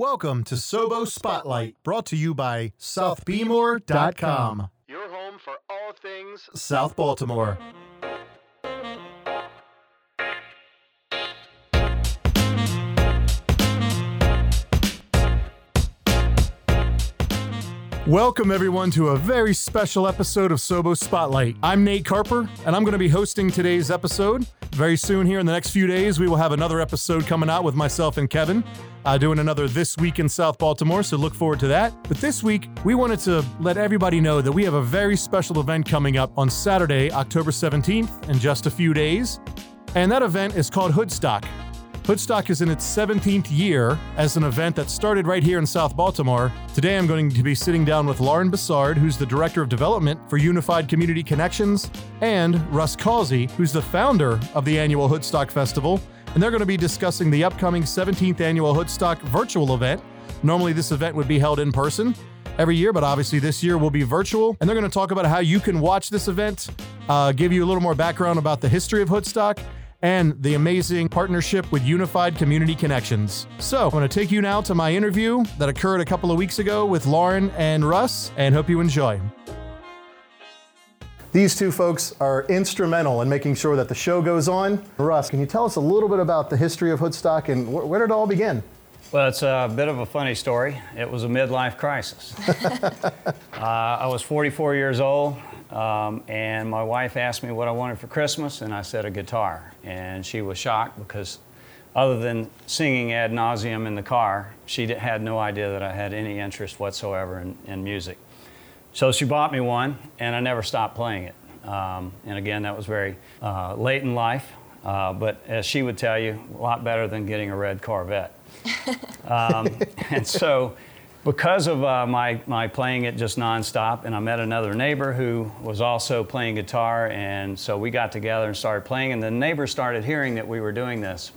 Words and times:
Welcome 0.00 0.44
to 0.44 0.54
Sobo 0.54 1.06
Spotlight, 1.06 1.76
brought 1.82 2.06
to 2.06 2.16
you 2.16 2.34
by 2.34 2.72
SouthBmore.com. 2.78 4.70
Your 4.88 5.10
home 5.10 5.38
for 5.38 5.52
all 5.68 5.92
things 5.92 6.48
South 6.54 6.96
Baltimore. 6.96 7.58
Welcome, 18.06 18.50
everyone, 18.50 18.90
to 18.92 19.08
a 19.08 19.16
very 19.16 19.52
special 19.52 20.08
episode 20.08 20.52
of 20.52 20.58
Sobo 20.58 20.96
Spotlight. 20.96 21.56
I'm 21.62 21.84
Nate 21.84 22.06
Carper, 22.06 22.48
and 22.64 22.74
I'm 22.74 22.82
going 22.82 22.94
to 22.94 22.98
be 22.98 23.10
hosting 23.10 23.50
today's 23.50 23.90
episode. 23.90 24.46
Very 24.72 24.96
soon, 24.96 25.26
here 25.26 25.38
in 25.38 25.44
the 25.44 25.52
next 25.52 25.70
few 25.70 25.86
days, 25.86 26.18
we 26.18 26.26
will 26.26 26.36
have 26.36 26.52
another 26.52 26.80
episode 26.80 27.26
coming 27.26 27.50
out 27.50 27.62
with 27.62 27.74
myself 27.74 28.16
and 28.16 28.28
Kevin, 28.30 28.64
uh, 29.04 29.18
doing 29.18 29.38
another 29.38 29.68
This 29.68 29.98
Week 29.98 30.18
in 30.18 30.30
South 30.30 30.56
Baltimore, 30.56 31.02
so 31.02 31.18
look 31.18 31.34
forward 31.34 31.60
to 31.60 31.68
that. 31.68 31.92
But 32.08 32.16
this 32.16 32.42
week, 32.42 32.70
we 32.86 32.94
wanted 32.94 33.18
to 33.20 33.44
let 33.60 33.76
everybody 33.76 34.18
know 34.18 34.40
that 34.40 34.50
we 34.50 34.64
have 34.64 34.74
a 34.74 34.82
very 34.82 35.16
special 35.16 35.60
event 35.60 35.86
coming 35.86 36.16
up 36.16 36.36
on 36.38 36.48
Saturday, 36.48 37.12
October 37.12 37.50
17th, 37.50 38.30
in 38.30 38.38
just 38.38 38.64
a 38.64 38.70
few 38.70 38.94
days. 38.94 39.40
And 39.94 40.10
that 40.10 40.22
event 40.22 40.56
is 40.56 40.70
called 40.70 40.92
Hoodstock. 40.92 41.44
Hoodstock 42.04 42.50
is 42.50 42.62
in 42.62 42.70
its 42.70 42.84
17th 42.84 43.46
year 43.50 43.98
as 44.16 44.36
an 44.36 44.42
event 44.42 44.74
that 44.76 44.90
started 44.90 45.26
right 45.26 45.42
here 45.42 45.58
in 45.58 45.66
South 45.66 45.94
Baltimore. 45.94 46.52
Today 46.74 46.96
I'm 46.96 47.06
going 47.06 47.30
to 47.30 47.42
be 47.42 47.54
sitting 47.54 47.84
down 47.84 48.06
with 48.06 48.20
Lauren 48.20 48.50
Bassard, 48.50 48.96
who's 48.96 49.16
the 49.16 49.26
Director 49.26 49.62
of 49.62 49.68
Development 49.68 50.18
for 50.28 50.38
Unified 50.38 50.88
Community 50.88 51.22
Connections, 51.22 51.90
and 52.20 52.58
Russ 52.74 52.96
Causey, 52.96 53.46
who's 53.56 53.72
the 53.72 53.82
founder 53.82 54.40
of 54.54 54.64
the 54.64 54.78
annual 54.78 55.08
Hoodstock 55.08 55.50
Festival. 55.50 56.00
And 56.34 56.42
they're 56.42 56.50
going 56.50 56.60
to 56.60 56.66
be 56.66 56.76
discussing 56.76 57.30
the 57.30 57.44
upcoming 57.44 57.82
17th 57.82 58.40
annual 58.40 58.74
Hoodstock 58.74 59.20
virtual 59.22 59.74
event. 59.74 60.02
Normally, 60.42 60.72
this 60.72 60.92
event 60.92 61.14
would 61.16 61.28
be 61.28 61.38
held 61.38 61.60
in 61.60 61.70
person 61.70 62.14
every 62.58 62.76
year, 62.76 62.92
but 62.92 63.04
obviously 63.04 63.38
this 63.38 63.62
year 63.62 63.78
will 63.78 63.90
be 63.90 64.02
virtual. 64.02 64.56
And 64.60 64.68
they're 64.68 64.76
going 64.76 64.88
to 64.88 64.92
talk 64.92 65.10
about 65.10 65.26
how 65.26 65.40
you 65.40 65.60
can 65.60 65.80
watch 65.80 66.08
this 66.10 66.28
event, 66.28 66.68
uh, 67.08 67.32
give 67.32 67.52
you 67.52 67.62
a 67.62 67.66
little 67.66 67.82
more 67.82 67.94
background 67.94 68.38
about 68.38 68.60
the 68.60 68.68
history 68.68 69.02
of 69.02 69.08
Hoodstock, 69.08 69.62
and 70.02 70.40
the 70.42 70.54
amazing 70.54 71.08
partnership 71.08 71.70
with 71.72 71.84
Unified 71.84 72.36
Community 72.36 72.74
Connections. 72.74 73.46
So, 73.58 73.84
I'm 73.84 73.90
going 73.90 74.08
to 74.08 74.08
take 74.08 74.30
you 74.30 74.40
now 74.40 74.60
to 74.62 74.74
my 74.74 74.92
interview 74.92 75.44
that 75.58 75.68
occurred 75.68 76.00
a 76.00 76.04
couple 76.04 76.30
of 76.30 76.38
weeks 76.38 76.58
ago 76.58 76.86
with 76.86 77.06
Lauren 77.06 77.50
and 77.50 77.88
Russ, 77.88 78.32
and 78.36 78.54
hope 78.54 78.68
you 78.68 78.80
enjoy. 78.80 79.20
These 81.32 81.56
two 81.56 81.70
folks 81.70 82.12
are 82.18 82.44
instrumental 82.48 83.22
in 83.22 83.28
making 83.28 83.54
sure 83.54 83.76
that 83.76 83.88
the 83.88 83.94
show 83.94 84.20
goes 84.20 84.48
on. 84.48 84.84
Russ, 84.96 85.30
can 85.30 85.38
you 85.38 85.46
tell 85.46 85.64
us 85.64 85.76
a 85.76 85.80
little 85.80 86.08
bit 86.08 86.18
about 86.18 86.50
the 86.50 86.56
history 86.56 86.90
of 86.90 86.98
Hoodstock 86.98 87.48
and 87.48 87.68
wh- 87.68 87.88
where 87.88 88.00
did 88.00 88.06
it 88.06 88.10
all 88.10 88.26
begin? 88.26 88.64
Well, 89.12 89.28
it's 89.28 89.42
a 89.42 89.72
bit 89.74 89.86
of 89.86 89.98
a 90.00 90.06
funny 90.06 90.34
story. 90.34 90.80
It 90.96 91.08
was 91.08 91.22
a 91.22 91.28
midlife 91.28 91.76
crisis. 91.76 92.34
uh, 93.04 93.60
I 93.60 94.06
was 94.08 94.22
44 94.22 94.74
years 94.74 94.98
old, 94.98 95.36
um, 95.70 96.22
and 96.26 96.68
my 96.68 96.82
wife 96.82 97.16
asked 97.16 97.42
me 97.42 97.52
what 97.52 97.68
I 97.68 97.70
wanted 97.70 97.98
for 97.98 98.08
Christmas, 98.08 98.60
and 98.60 98.74
I 98.74 98.82
said 98.82 99.04
a 99.04 99.10
guitar. 99.10 99.72
And 99.84 100.26
she 100.26 100.42
was 100.42 100.58
shocked 100.58 100.98
because, 100.98 101.38
other 101.94 102.18
than 102.18 102.50
singing 102.66 103.12
ad 103.12 103.32
nauseum 103.32 103.86
in 103.86 103.94
the 103.94 104.02
car, 104.02 104.54
she 104.66 104.88
had 104.88 105.22
no 105.22 105.38
idea 105.38 105.70
that 105.70 105.82
I 105.82 105.92
had 105.92 106.12
any 106.12 106.38
interest 106.38 106.80
whatsoever 106.80 107.40
in, 107.40 107.56
in 107.66 107.84
music. 107.84 108.18
So 108.92 109.12
she 109.12 109.24
bought 109.24 109.52
me 109.52 109.60
one, 109.60 109.96
and 110.18 110.34
I 110.34 110.40
never 110.40 110.62
stopped 110.62 110.96
playing 110.96 111.24
it. 111.24 111.34
Um, 111.64 112.12
and 112.26 112.36
again, 112.36 112.62
that 112.62 112.76
was 112.76 112.86
very 112.86 113.16
uh, 113.40 113.74
late 113.74 114.02
in 114.02 114.14
life, 114.14 114.50
uh, 114.84 115.12
but 115.12 115.40
as 115.46 115.66
she 115.66 115.82
would 115.82 115.98
tell 115.98 116.18
you, 116.18 116.40
a 116.54 116.60
lot 116.60 116.82
better 116.82 117.06
than 117.06 117.26
getting 117.26 117.50
a 117.50 117.56
red 117.56 117.82
Corvette. 117.82 118.34
um, 119.24 119.68
and 120.10 120.26
so, 120.26 120.76
because 121.24 121.66
of 121.66 121.84
uh, 121.84 122.06
my, 122.06 122.40
my 122.46 122.66
playing 122.66 123.04
it 123.04 123.16
just 123.16 123.38
nonstop, 123.38 124.04
and 124.04 124.14
I 124.14 124.20
met 124.20 124.40
another 124.40 124.74
neighbor 124.74 125.12
who 125.12 125.50
was 125.62 125.80
also 125.80 126.24
playing 126.24 126.54
guitar, 126.54 127.08
and 127.08 127.58
so 127.58 127.76
we 127.76 127.90
got 127.90 128.10
together 128.12 128.46
and 128.46 128.56
started 128.56 128.84
playing, 128.86 129.12
and 129.12 129.22
the 129.22 129.30
neighbors 129.30 129.70
started 129.70 130.04
hearing 130.04 130.36
that 130.36 130.48
we 130.48 130.60
were 130.60 130.72
doing 130.72 131.00
this. 131.00 131.32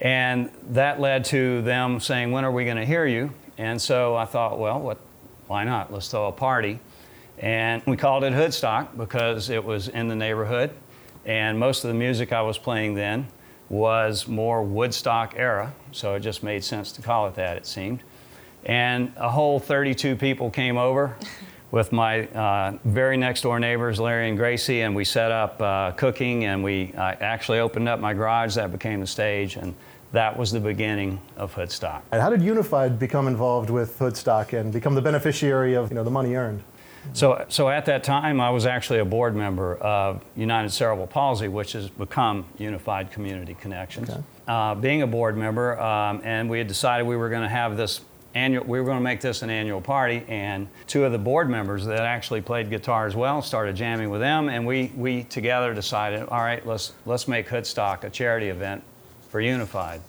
And 0.00 0.50
that 0.70 1.00
led 1.00 1.24
to 1.26 1.62
them 1.62 2.00
saying, 2.00 2.32
When 2.32 2.44
are 2.44 2.52
we 2.52 2.64
going 2.64 2.76
to 2.76 2.84
hear 2.84 3.06
you? 3.06 3.32
And 3.58 3.80
so 3.80 4.16
I 4.16 4.24
thought, 4.24 4.58
well, 4.58 4.80
what, 4.80 4.98
why 5.46 5.64
not? 5.64 5.92
Let's 5.92 6.08
throw 6.08 6.26
a 6.26 6.32
party. 6.32 6.80
And 7.38 7.82
we 7.86 7.96
called 7.96 8.24
it 8.24 8.32
Hoodstock 8.32 8.96
because 8.96 9.50
it 9.50 9.62
was 9.62 9.88
in 9.88 10.08
the 10.08 10.16
neighborhood. 10.16 10.70
And 11.24 11.58
most 11.58 11.84
of 11.84 11.88
the 11.88 11.94
music 11.94 12.32
I 12.32 12.42
was 12.42 12.58
playing 12.58 12.94
then 12.94 13.28
was 13.68 14.26
more 14.26 14.62
Woodstock 14.62 15.34
era, 15.36 15.72
so 15.92 16.14
it 16.14 16.20
just 16.20 16.42
made 16.42 16.64
sense 16.64 16.92
to 16.92 17.02
call 17.02 17.28
it 17.28 17.34
that, 17.36 17.56
it 17.56 17.66
seemed. 17.66 18.02
And 18.64 19.12
a 19.16 19.28
whole 19.28 19.58
32 19.58 20.16
people 20.16 20.50
came 20.50 20.76
over 20.76 21.16
with 21.72 21.90
my 21.90 22.26
uh, 22.28 22.78
very 22.84 23.16
next 23.16 23.42
door 23.42 23.58
neighbors, 23.58 23.98
Larry 23.98 24.28
and 24.28 24.36
Gracie, 24.36 24.82
and 24.82 24.94
we 24.94 25.04
set 25.04 25.32
up 25.32 25.60
uh, 25.60 25.92
cooking 25.92 26.44
and 26.44 26.62
we 26.62 26.92
uh, 26.96 27.14
actually 27.20 27.58
opened 27.58 27.88
up 27.88 27.98
my 27.98 28.12
garage. 28.12 28.54
That 28.54 28.70
became 28.70 29.00
the 29.00 29.06
stage, 29.06 29.56
and 29.56 29.74
that 30.12 30.36
was 30.36 30.52
the 30.52 30.60
beginning 30.60 31.20
of 31.36 31.54
Hoodstock. 31.54 32.02
And 32.12 32.20
how 32.20 32.28
did 32.28 32.42
Unified 32.42 32.98
become 32.98 33.26
involved 33.26 33.70
with 33.70 33.98
Hoodstock 33.98 34.52
and 34.52 34.72
become 34.72 34.94
the 34.94 35.02
beneficiary 35.02 35.74
of 35.74 35.90
you 35.90 35.94
know, 35.94 36.04
the 36.04 36.10
money 36.10 36.34
earned? 36.34 36.62
So, 37.14 37.44
so 37.48 37.68
at 37.68 37.86
that 37.86 38.04
time, 38.04 38.40
I 38.40 38.50
was 38.50 38.64
actually 38.64 39.00
a 39.00 39.04
board 39.04 39.34
member 39.34 39.76
of 39.76 40.24
United 40.36 40.70
Cerebral 40.70 41.08
Palsy, 41.08 41.48
which 41.48 41.72
has 41.72 41.90
become 41.90 42.44
Unified 42.58 43.10
Community 43.10 43.54
Connections. 43.54 44.10
Okay. 44.10 44.22
Uh, 44.46 44.74
being 44.76 45.02
a 45.02 45.06
board 45.06 45.36
member, 45.36 45.80
um, 45.80 46.20
and 46.22 46.48
we 46.48 46.58
had 46.58 46.68
decided 46.68 47.06
we 47.06 47.16
were 47.16 47.28
going 47.28 47.42
to 47.42 47.48
have 47.48 47.76
this 47.76 48.02
annual, 48.34 48.64
we 48.64 48.80
were 48.80 48.86
going 48.86 48.98
to 48.98 49.04
make 49.04 49.20
this 49.20 49.42
an 49.42 49.50
annual 49.50 49.80
party, 49.80 50.24
and 50.28 50.68
two 50.86 51.04
of 51.04 51.12
the 51.12 51.18
board 51.18 51.48
members 51.48 51.84
that 51.86 52.00
actually 52.00 52.40
played 52.40 52.70
guitar 52.70 53.06
as 53.06 53.14
well 53.14 53.42
started 53.42 53.76
jamming 53.76 54.10
with 54.10 54.20
them, 54.20 54.48
and 54.48 54.66
we, 54.66 54.92
we 54.96 55.24
together 55.24 55.74
decided, 55.74 56.28
all 56.28 56.40
right, 56.40 56.66
let's, 56.66 56.92
let's 57.06 57.28
make 57.28 57.48
Hoodstock 57.48 58.04
a 58.04 58.10
charity 58.10 58.48
event 58.48 58.82
for 59.28 59.40
Unified. 59.40 60.00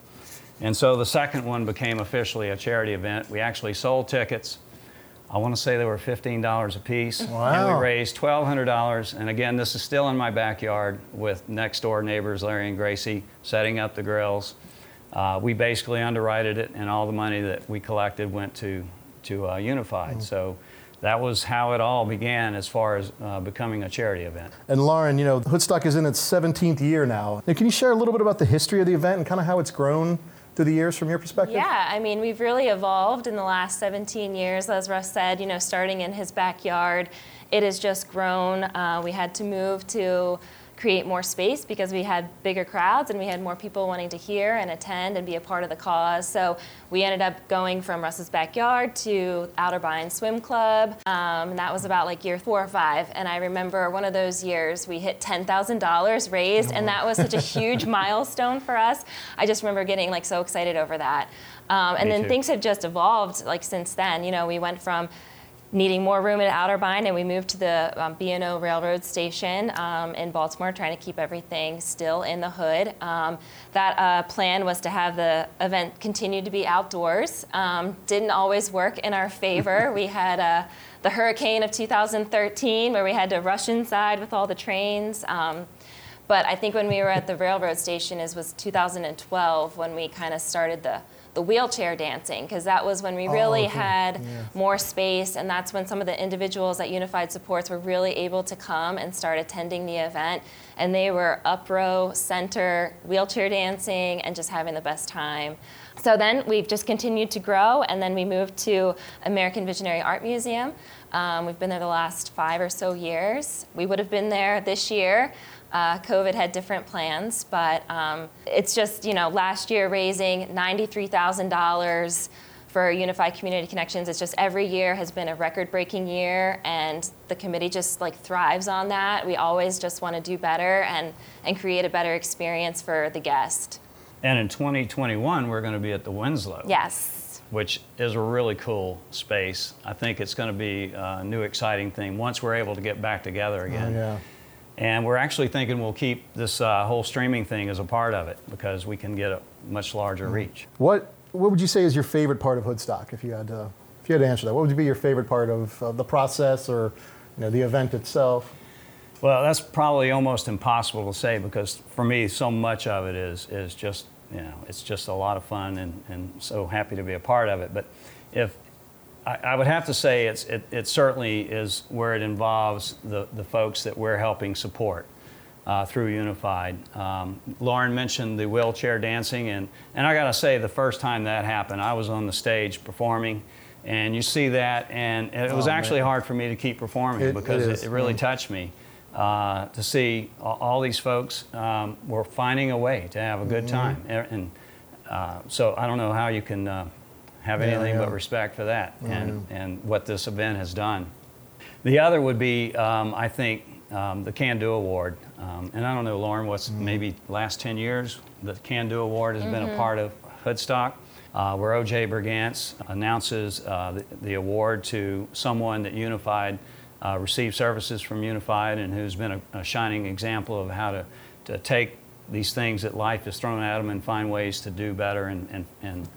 And 0.61 0.75
so 0.75 0.95
the 0.95 1.05
second 1.05 1.43
one 1.45 1.65
became 1.65 1.99
officially 1.99 2.49
a 2.49 2.57
charity 2.57 2.93
event. 2.93 3.29
We 3.29 3.39
actually 3.39 3.73
sold 3.73 4.07
tickets. 4.07 4.59
I 5.29 5.37
want 5.39 5.55
to 5.55 5.61
say 5.61 5.77
they 5.77 5.85
were 5.85 5.97
$15 5.97 6.75
a 6.75 6.79
piece. 6.79 7.21
And 7.21 7.75
we 7.75 7.81
raised 7.81 8.17
$1,200. 8.17 9.19
And 9.19 9.29
again, 9.29 9.57
this 9.57 9.73
is 9.73 9.81
still 9.81 10.09
in 10.09 10.15
my 10.15 10.29
backyard 10.29 10.99
with 11.11 11.47
next 11.49 11.79
door 11.79 12.03
neighbors, 12.03 12.43
Larry 12.43 12.67
and 12.67 12.77
Gracie, 12.77 13.23
setting 13.41 13.79
up 13.79 13.95
the 13.95 14.03
grills. 14.03 14.55
Uh, 15.13 15.39
we 15.41 15.53
basically 15.53 16.01
underwrited 16.01 16.57
it, 16.57 16.71
and 16.73 16.89
all 16.89 17.05
the 17.05 17.13
money 17.13 17.39
that 17.41 17.69
we 17.69 17.79
collected 17.79 18.31
went 18.31 18.53
to, 18.55 18.83
to 19.21 19.47
uh, 19.47 19.57
Unified. 19.57 20.23
So 20.23 20.57
that 21.01 21.19
was 21.19 21.43
how 21.43 21.73
it 21.73 21.81
all 21.81 22.05
began 22.05 22.55
as 22.55 22.67
far 22.67 22.95
as 22.95 23.11
uh, 23.21 23.39
becoming 23.39 23.83
a 23.83 23.89
charity 23.89 24.23
event. 24.23 24.53
And 24.67 24.83
Lauren, 24.83 25.19
you 25.19 25.25
know, 25.25 25.41
Hoodstock 25.41 25.85
is 25.85 25.95
in 25.95 26.05
its 26.05 26.19
17th 26.19 26.79
year 26.79 27.05
now. 27.05 27.43
Now, 27.45 27.53
Can 27.53 27.67
you 27.67 27.71
share 27.71 27.91
a 27.91 27.95
little 27.95 28.13
bit 28.13 28.21
about 28.21 28.39
the 28.39 28.45
history 28.45 28.79
of 28.79 28.87
the 28.87 28.93
event 28.93 29.17
and 29.17 29.27
kind 29.27 29.39
of 29.39 29.45
how 29.45 29.59
it's 29.59 29.69
grown 29.69 30.17
through 30.55 30.65
the 30.65 30.73
years 30.73 30.97
from 30.97 31.09
your 31.09 31.19
perspective? 31.19 31.55
Yeah, 31.55 31.89
I 31.91 31.99
mean, 31.99 32.19
we've 32.19 32.39
really 32.39 32.67
evolved 32.67 33.27
in 33.27 33.35
the 33.35 33.43
last 33.43 33.79
17 33.79 34.33
years. 34.33 34.69
As 34.69 34.89
Russ 34.89 35.11
said, 35.11 35.39
you 35.39 35.45
know, 35.45 35.59
starting 35.59 36.01
in 36.01 36.13
his 36.13 36.31
backyard, 36.31 37.09
it 37.51 37.61
has 37.61 37.77
just 37.79 38.09
grown. 38.09 38.63
Uh, 38.63 39.01
we 39.03 39.11
had 39.11 39.35
to 39.35 39.43
move 39.43 39.85
to 39.87 40.39
create 40.83 41.05
more 41.05 41.23
space 41.23 41.63
because 41.63 41.93
we 41.93 42.03
had 42.03 42.27
bigger 42.43 42.65
crowds 42.65 43.09
and 43.09 43.17
we 43.17 43.25
had 43.25 43.41
more 43.41 43.55
people 43.55 43.87
wanting 43.87 44.09
to 44.09 44.17
hear 44.17 44.57
and 44.57 44.69
attend 44.69 45.15
and 45.15 45.25
be 45.25 45.35
a 45.35 45.39
part 45.39 45.63
of 45.63 45.69
the 45.69 45.75
cause. 45.77 46.27
So 46.27 46.57
we 46.89 47.03
ended 47.03 47.21
up 47.21 47.47
going 47.47 47.81
from 47.81 48.03
Russ's 48.03 48.29
backyard 48.29 48.93
to 48.97 49.49
Otterbein 49.57 50.11
Swim 50.11 50.41
Club. 50.41 50.99
Um, 51.05 51.51
and 51.51 51.57
that 51.57 51.71
was 51.71 51.85
about 51.85 52.05
like 52.05 52.25
year 52.25 52.37
four 52.37 52.61
or 52.61 52.67
five. 52.67 53.07
And 53.13 53.29
I 53.29 53.37
remember 53.37 53.89
one 53.91 54.03
of 54.03 54.11
those 54.11 54.43
years 54.43 54.85
we 54.85 54.99
hit 54.99 55.21
$10,000 55.21 56.31
raised, 56.33 56.73
and 56.73 56.85
that 56.89 57.05
was 57.05 57.15
such 57.15 57.33
a 57.33 57.39
huge 57.53 57.85
milestone 57.85 58.59
for 58.59 58.75
us. 58.75 59.05
I 59.37 59.45
just 59.45 59.63
remember 59.63 59.85
getting 59.85 60.11
like 60.11 60.25
so 60.25 60.41
excited 60.41 60.75
over 60.75 60.97
that. 60.97 61.29
Um, 61.69 61.95
and 61.95 62.09
Me 62.09 62.11
then 62.11 62.23
too. 62.23 62.27
things 62.27 62.47
have 62.47 62.59
just 62.59 62.83
evolved 62.83 63.45
like 63.45 63.63
since 63.63 63.93
then. 63.93 64.25
You 64.25 64.31
know, 64.31 64.47
we 64.47 64.59
went 64.59 64.81
from 64.81 65.07
needing 65.73 66.03
more 66.03 66.21
room 66.21 66.39
at 66.39 66.53
Otterbein, 66.53 67.05
and 67.05 67.15
we 67.15 67.23
moved 67.23 67.49
to 67.49 67.57
the 67.57 67.91
um, 67.97 68.13
B&O 68.13 68.59
Railroad 68.59 69.03
Station 69.03 69.71
um, 69.75 70.13
in 70.13 70.31
Baltimore, 70.31 70.71
trying 70.71 70.95
to 70.95 71.03
keep 71.03 71.17
everything 71.17 71.81
still 71.81 72.21
in 72.21 72.39
the 72.39 72.49
hood. 72.49 72.93
Um, 73.01 73.39
that 73.73 73.97
uh, 73.97 74.23
plan 74.23 74.65
was 74.65 74.79
to 74.81 74.89
have 74.89 75.15
the 75.15 75.47
event 75.59 75.99
continue 75.99 76.43
to 76.43 76.51
be 76.51 76.65
outdoors. 76.67 77.45
Um, 77.53 77.97
didn't 78.05 78.29
always 78.29 78.71
work 78.71 78.99
in 78.99 79.13
our 79.13 79.29
favor. 79.29 79.91
we 79.95 80.05
had 80.05 80.39
uh, 80.39 80.63
the 81.01 81.09
hurricane 81.09 81.63
of 81.63 81.71
2013, 81.71 82.93
where 82.93 83.03
we 83.03 83.13
had 83.13 83.31
to 83.31 83.39
rush 83.39 83.67
inside 83.67 84.19
with 84.19 84.31
all 84.31 84.45
the 84.45 84.55
trains. 84.55 85.25
Um, 85.27 85.65
but 86.27 86.45
I 86.45 86.55
think 86.55 86.75
when 86.75 86.87
we 86.87 86.97
were 86.97 87.09
at 87.09 87.27
the 87.27 87.35
railroad 87.35 87.77
station 87.77 88.19
is 88.19 88.35
was 88.35 88.53
2012 88.53 89.75
when 89.75 89.95
we 89.95 90.07
kind 90.07 90.33
of 90.33 90.41
started 90.41 90.83
the 90.83 91.01
the 91.33 91.41
wheelchair 91.41 91.95
dancing 91.95 92.45
because 92.45 92.63
that 92.63 92.85
was 92.85 93.01
when 93.01 93.15
we 93.15 93.27
really 93.27 93.65
okay. 93.65 93.77
had 93.77 94.21
yeah. 94.23 94.45
more 94.53 94.77
space 94.77 95.35
and 95.35 95.49
that's 95.49 95.73
when 95.73 95.85
some 95.85 95.99
of 95.99 96.05
the 96.05 96.21
individuals 96.21 96.79
at 96.79 96.91
unified 96.91 97.31
supports 97.31 97.69
were 97.69 97.79
really 97.79 98.11
able 98.11 98.43
to 98.43 98.55
come 98.55 98.97
and 98.97 99.15
start 99.15 99.39
attending 99.39 99.85
the 99.85 99.95
event 99.95 100.43
and 100.77 100.93
they 100.93 101.09
were 101.09 101.39
up 101.43 101.69
row 101.69 102.11
center 102.13 102.93
wheelchair 103.03 103.49
dancing 103.49 104.21
and 104.21 104.35
just 104.35 104.49
having 104.49 104.73
the 104.73 104.81
best 104.81 105.09
time 105.09 105.55
so 106.01 106.15
then 106.15 106.43
we've 106.47 106.67
just 106.67 106.85
continued 106.85 107.31
to 107.31 107.39
grow 107.39 107.81
and 107.83 108.01
then 108.01 108.13
we 108.13 108.23
moved 108.23 108.55
to 108.55 108.95
american 109.25 109.65
visionary 109.65 110.01
art 110.01 110.21
museum 110.21 110.71
um, 111.13 111.45
we've 111.45 111.59
been 111.59 111.69
there 111.69 111.79
the 111.79 111.85
last 111.87 112.33
five 112.33 112.61
or 112.61 112.69
so 112.69 112.93
years 112.93 113.65
we 113.73 113.85
would 113.87 113.97
have 113.97 114.09
been 114.09 114.29
there 114.29 114.61
this 114.61 114.91
year 114.91 115.33
uh, 115.73 115.97
COVID 115.99 116.35
had 116.35 116.51
different 116.51 116.85
plans, 116.85 117.43
but 117.43 117.89
um, 117.89 118.29
it's 118.45 118.75
just, 118.75 119.03
you 119.03 119.15
know, 119.15 119.29
last 119.29 119.71
year 119.71 119.89
raising 119.89 120.47
$93,000 120.49 122.29
for 122.67 122.91
Unified 122.91 123.33
Community 123.35 123.67
Connections. 123.67 124.07
It's 124.07 124.19
just 124.19 124.35
every 124.37 124.65
year 124.65 124.95
has 124.95 125.11
been 125.11 125.27
a 125.27 125.35
record 125.35 125.71
breaking 125.71 126.07
year, 126.07 126.59
and 126.63 127.09
the 127.27 127.35
committee 127.35 127.69
just 127.69 128.01
like 128.01 128.15
thrives 128.15 128.67
on 128.67 128.87
that. 128.89 129.25
We 129.25 129.35
always 129.35 129.79
just 129.79 130.01
want 130.01 130.15
to 130.15 130.21
do 130.21 130.37
better 130.37 130.83
and, 130.83 131.13
and 131.43 131.59
create 131.59 131.85
a 131.85 131.89
better 131.89 132.13
experience 132.13 132.81
for 132.81 133.09
the 133.11 133.19
guest. 133.19 133.79
And 134.21 134.39
in 134.39 134.47
2021, 134.47 135.47
we're 135.47 135.61
going 135.61 135.73
to 135.73 135.79
be 135.79 135.91
at 135.91 136.03
the 136.03 136.11
Winslow. 136.11 136.65
Yes. 136.67 137.41
Which 137.49 137.81
is 137.97 138.13
a 138.13 138.19
really 138.19 138.55
cool 138.55 139.01
space. 139.11 139.73
I 139.83 139.93
think 139.93 140.21
it's 140.21 140.33
going 140.33 140.47
to 140.47 140.57
be 140.57 140.93
a 140.95 141.23
new, 141.23 141.41
exciting 141.41 141.91
thing 141.91 142.17
once 142.17 142.41
we're 142.41 142.55
able 142.55 142.75
to 142.75 142.81
get 142.81 143.01
back 143.01 143.23
together 143.23 143.65
again. 143.65 143.93
Oh, 143.93 143.97
yeah. 143.97 144.19
And 144.77 145.05
we're 145.05 145.17
actually 145.17 145.49
thinking 145.49 145.79
we'll 145.79 145.93
keep 145.93 146.33
this 146.33 146.59
uh, 146.59 146.85
whole 146.85 147.03
streaming 147.03 147.45
thing 147.45 147.69
as 147.69 147.79
a 147.79 147.83
part 147.83 148.13
of 148.13 148.27
it 148.27 148.37
because 148.49 148.85
we 148.85 148.97
can 148.97 149.15
get 149.15 149.31
a 149.31 149.41
much 149.69 149.93
larger 149.93 150.25
mm-hmm. 150.25 150.33
reach. 150.33 150.67
What 150.77 151.13
What 151.31 151.51
would 151.51 151.61
you 151.61 151.67
say 151.67 151.83
is 151.83 151.93
your 151.93 152.03
favorite 152.03 152.39
part 152.39 152.57
of 152.57 152.63
Hoodstock? 152.63 153.13
If 153.13 153.23
you 153.23 153.33
had 153.33 153.47
to, 153.47 153.69
if 154.01 154.09
you 154.09 154.13
had 154.13 154.21
to 154.21 154.27
answer 154.27 154.45
that, 154.47 154.53
what 154.53 154.67
would 154.67 154.75
be 154.75 154.85
your 154.85 154.95
favorite 154.95 155.27
part 155.27 155.49
of, 155.49 155.81
of 155.81 155.97
the 155.97 156.03
process 156.03 156.69
or 156.69 156.91
you 157.37 157.41
know 157.41 157.49
the 157.49 157.61
event 157.61 157.93
itself? 157.93 158.53
Well, 159.21 159.43
that's 159.43 159.61
probably 159.61 160.11
almost 160.11 160.47
impossible 160.47 161.11
to 161.11 161.17
say 161.17 161.37
because 161.37 161.81
for 161.95 162.03
me, 162.03 162.27
so 162.27 162.51
much 162.51 162.87
of 162.87 163.05
it 163.07 163.15
is 163.15 163.47
is 163.51 163.75
just 163.75 164.07
you 164.31 164.41
know 164.41 164.53
it's 164.67 164.81
just 164.81 165.07
a 165.07 165.13
lot 165.13 165.37
of 165.37 165.43
fun 165.43 165.77
and, 165.77 166.03
and 166.09 166.33
so 166.39 166.65
happy 166.65 166.95
to 166.95 167.03
be 167.03 167.13
a 167.13 167.19
part 167.19 167.47
of 167.47 167.61
it. 167.61 167.73
But 167.73 167.85
if 168.33 168.57
I, 169.25 169.35
I 169.35 169.55
would 169.55 169.67
have 169.67 169.85
to 169.85 169.93
say 169.93 170.27
it's, 170.27 170.45
it, 170.45 170.63
it, 170.71 170.87
certainly 170.87 171.41
is 171.41 171.83
where 171.89 172.15
it 172.15 172.21
involves 172.21 172.95
the, 173.03 173.27
the 173.33 173.43
folks 173.43 173.83
that 173.83 173.97
we're 173.97 174.17
helping 174.17 174.55
support 174.55 175.05
uh, 175.65 175.85
through 175.85 176.07
Unified. 176.07 176.77
Um, 176.95 177.39
Lauren 177.59 177.93
mentioned 177.95 178.39
the 178.39 178.47
wheelchair 178.47 178.99
dancing, 178.99 179.49
and, 179.49 179.69
and 179.95 180.05
I 180.05 180.13
got 180.13 180.25
to 180.25 180.33
say, 180.33 180.57
the 180.57 180.67
first 180.67 180.99
time 180.99 181.23
that 181.23 181.45
happened, 181.45 181.81
I 181.81 181.93
was 181.93 182.09
on 182.09 182.25
the 182.25 182.33
stage 182.33 182.83
performing, 182.83 183.43
and 183.85 184.15
you 184.15 184.21
see 184.21 184.49
that, 184.49 184.89
and 184.91 185.33
it 185.33 185.53
was 185.53 185.67
oh, 185.67 185.71
actually 185.71 185.99
man. 185.99 186.07
hard 186.07 186.25
for 186.25 186.33
me 186.33 186.49
to 186.49 186.55
keep 186.55 186.77
performing 186.77 187.29
it, 187.29 187.33
because 187.33 187.67
it, 187.67 187.85
it, 187.85 187.89
really 187.89 188.13
mm. 188.13 188.17
touched 188.17 188.49
me. 188.49 188.71
Uh, 189.13 189.67
to 189.67 189.83
see 189.83 190.31
all, 190.41 190.81
these 190.81 190.97
folks 190.97 191.43
um, 191.53 191.95
were 192.07 192.23
finding 192.23 192.71
a 192.71 192.77
way 192.77 193.07
to 193.11 193.19
have 193.19 193.41
a 193.41 193.45
good 193.45 193.65
mm-hmm. 193.65 193.75
time, 193.75 194.03
and 194.09 194.51
uh, 195.07 195.39
so 195.47 195.75
I 195.77 195.85
don't 195.85 195.99
know 195.99 196.11
how 196.11 196.29
you 196.29 196.41
can 196.41 196.67
uh, 196.67 196.89
have 197.43 197.59
yeah, 197.59 197.67
anything 197.67 197.95
yeah. 197.95 198.05
but 198.05 198.11
respect 198.11 198.55
for 198.55 198.65
that 198.65 198.95
and, 199.03 199.45
and 199.49 199.83
what 199.83 200.05
this 200.05 200.27
event 200.27 200.57
has 200.57 200.73
done. 200.73 201.05
The 201.83 201.99
other 201.99 202.21
would 202.21 202.39
be, 202.39 202.73
um, 202.75 203.13
I 203.13 203.27
think, 203.27 203.63
um, 203.91 204.23
the 204.23 204.31
Can 204.31 204.59
Do 204.59 204.71
Award. 204.71 205.17
Um, 205.37 205.69
and 205.73 205.85
I 205.85 205.93
don't 205.93 206.05
know, 206.05 206.17
Lauren, 206.17 206.47
what's 206.47 206.69
mm-hmm. 206.69 206.85
maybe 206.85 207.15
last 207.27 207.59
10 207.59 207.77
years, 207.77 208.19
the 208.41 208.53
Can 208.55 208.87
Do 208.87 209.01
Award 209.01 209.35
has 209.35 209.43
mm-hmm. 209.43 209.53
been 209.53 209.63
a 209.63 209.67
mm-hmm. 209.67 209.77
part 209.77 209.99
of 209.99 210.13
Hoodstock, 210.45 210.93
uh, 211.35 211.57
where 211.57 211.71
OJ 211.71 212.09
Brigance 212.09 212.75
announces 212.87 213.65
uh, 213.65 213.91
the, 213.91 214.15
the, 214.21 214.33
award 214.35 214.83
to 214.85 215.27
someone 215.33 215.83
that 215.83 215.93
Unified 215.93 216.57
uh, 217.01 217.17
received 217.19 217.55
services 217.55 218.01
from 218.01 218.23
Unified 218.23 218.77
and 218.77 218.93
who's 218.93 219.15
been 219.15 219.33
a, 219.33 219.41
a 219.53 219.63
shining 219.63 220.05
example 220.05 220.61
of 220.61 220.69
how 220.69 220.91
to, 220.91 221.05
to 221.45 221.57
take 221.57 221.97
these 222.31 222.53
things 222.53 222.81
that 222.83 222.95
life 222.95 223.27
is 223.27 223.37
thrown 223.37 223.61
at 223.61 223.77
them 223.77 223.89
and 223.89 224.03
find 224.03 224.31
ways 224.31 224.61
to 224.61 224.71
do 224.71 224.93
better 224.93 225.25
and, 225.25 225.47
and, 225.51 225.65
and 225.81 226.07